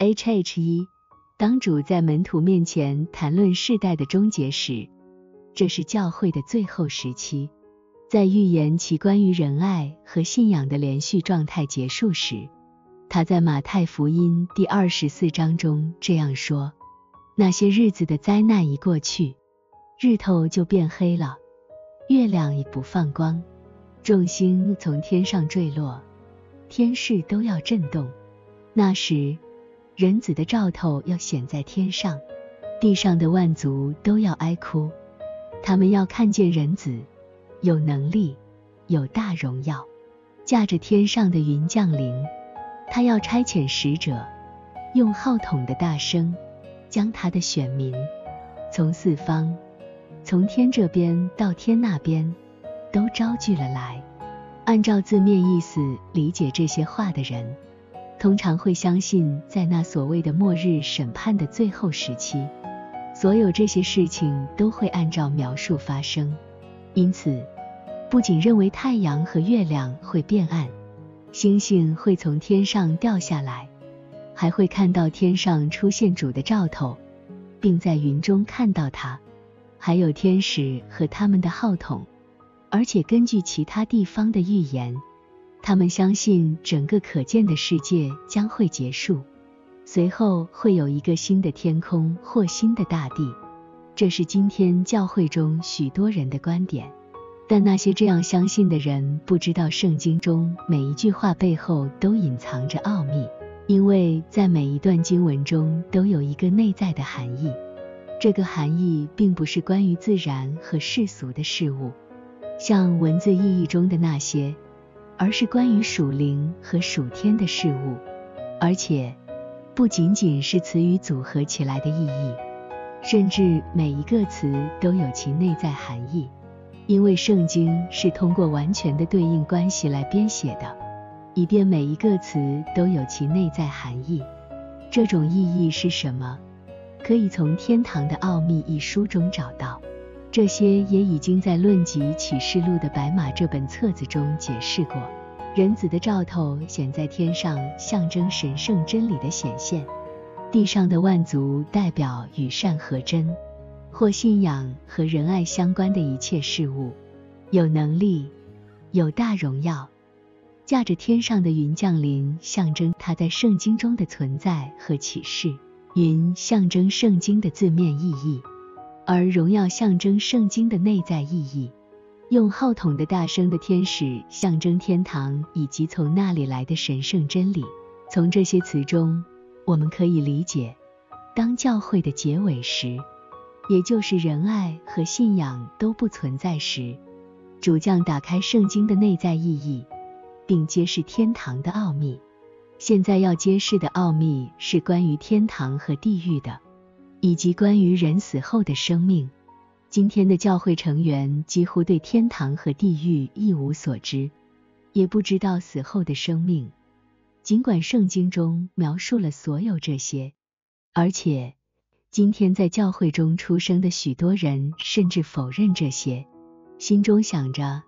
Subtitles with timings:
[0.00, 0.86] H H 一，
[1.36, 4.88] 当主在门徒面前谈论世代的终结时，
[5.54, 7.50] 这是教会的最后时期。
[8.08, 12.48] 在预言其关于仁爱和信仰的连续状态结束时，
[13.08, 16.72] 他在马太福音第二十四章中这样说
[17.34, 19.34] ：“那些日子的灾难一过去，
[19.98, 21.38] 日头就变黑了，
[22.08, 23.42] 月亮已不放光，
[24.04, 26.00] 众星从天上坠落，
[26.68, 28.08] 天势都要震动。
[28.74, 29.36] 那时。”
[29.98, 32.20] 人子的兆头要显在天上，
[32.80, 34.88] 地上的万族都要哀哭。
[35.60, 36.96] 他们要看见人子
[37.62, 38.36] 有能力、
[38.86, 39.84] 有大荣耀，
[40.44, 42.14] 驾着天上的云降临。
[42.88, 44.24] 他要差遣使者，
[44.94, 46.32] 用号筒的大声，
[46.88, 47.92] 将他的选民
[48.72, 49.52] 从四方，
[50.22, 52.32] 从天这边到天那边，
[52.92, 54.00] 都招聚了来。
[54.64, 55.80] 按照字面意思
[56.12, 57.56] 理解这些话的人。
[58.18, 62.44] 通常会相信，在那所谓的末日审判的最后时期，
[63.14, 66.36] 所有这些事情都会按照描述发生。
[66.94, 67.46] 因此，
[68.10, 70.68] 不仅认为太阳和月亮会变暗，
[71.30, 73.68] 星星会从天上掉下来，
[74.34, 76.96] 还会看到天上出现主的兆头，
[77.60, 79.20] 并在云中看到他，
[79.78, 82.04] 还有天使和他们的号筒。
[82.68, 84.96] 而且，根据其他地方的预言。
[85.68, 89.20] 他们相信整个可见的世界将会结束，
[89.84, 93.30] 随后会有一个新的天空或新的大地。
[93.94, 96.90] 这是今天教会中许多人的观点，
[97.46, 103.28] 但那些这样相信的人不知道圣经中每一句话背后都隐藏着奥秘，
[103.66, 107.52] 因为在每一段经文中都有一个内在的含义。
[108.18, 111.92] 这个含义并不是关于自然和世俗的事物，
[112.58, 114.54] 像文字意义中的那些。
[115.18, 117.96] 而是关于属灵和属天的事物，
[118.60, 119.12] 而且
[119.74, 122.34] 不仅仅是词语组合起来的意义，
[123.02, 126.30] 甚至每一个词都有其内在含义。
[126.86, 130.74] 因为圣经是通过完全的对应关系来编写的，
[131.34, 134.22] 以便每一个词都有其内在含义。
[134.90, 136.38] 这种意义是什么？
[137.02, 139.80] 可以从《天堂的奥秘》一书中找到。
[140.30, 144.94] 这些也已经在《论及启示录的白马》这本册子中解释过。
[145.54, 149.82] 人子的兆头显在天上，象征神圣真理的显现；
[150.52, 153.34] 地上的万族代表与善和真，
[153.90, 156.92] 或信仰和仁爱相关的一切事物。
[157.50, 158.28] 有能力，
[158.92, 159.88] 有大荣耀，
[160.66, 165.56] 驾着天上的云降临，象征他在圣经中的存在和启示。
[165.94, 168.42] 云象征圣经的字面意义。
[169.10, 171.72] 而荣耀象征圣经的内在意义，
[172.28, 177.64] 用号筒的大声的天使象征天堂以及从那里来的神圣真理。
[178.12, 179.24] 从这些词中，
[179.64, 180.76] 我们可以理解，
[181.34, 182.98] 当教会的结尾时，
[183.70, 186.94] 也就是仁爱和信仰都不存在时，
[187.62, 189.86] 主将打开圣经的内在意义，
[190.46, 192.20] 并揭示天堂的奥秘。
[192.78, 196.60] 现在要揭示的奥秘是关于天堂和地狱的。
[197.20, 199.28] 以及关于人死后的生命，
[199.88, 204.30] 今天的教会成员几乎对天堂和地狱一无所知，
[204.92, 206.70] 也不知道死后的生命。
[207.42, 210.32] 尽管圣经中描述了所有这些，
[210.92, 211.54] 而且
[212.10, 216.26] 今天在教会中出生的许多人甚至否认这些，
[216.78, 217.82] 心中想着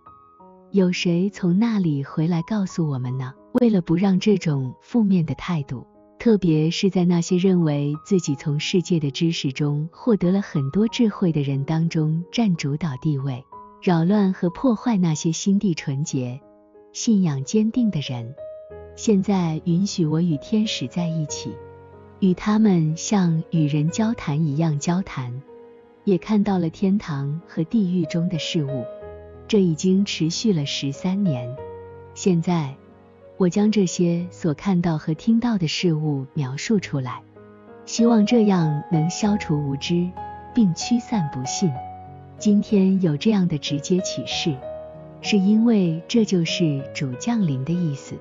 [0.71, 3.35] 有谁从那里回来告诉我们呢？
[3.53, 5.87] 为了不让这种负面的态度。
[6.21, 13.43] 特别是在那些认为自己从世界的知识中获得了很多智慧的人当中占主导地位，
[13.81, 16.39] 扰乱和破坏那些心地纯洁、
[16.93, 18.35] 信仰坚定的人。
[18.97, 21.57] 现在允许我与天使在一起，
[22.19, 25.41] 与他们像与人交谈一样交谈，
[26.05, 28.85] 也看到了天堂和地狱中的事物。
[29.49, 31.57] 这已经持续了十三年。
[32.13, 32.77] 现在。
[33.41, 37.23] 我将这些所看到和听到的事物描述出来，
[37.87, 40.10] 希望这样能消除无知，
[40.54, 41.72] 并驱散不信。
[42.39, 44.54] 今天有这样的直接启示，
[45.22, 48.15] 是因为这就是主降临的意思。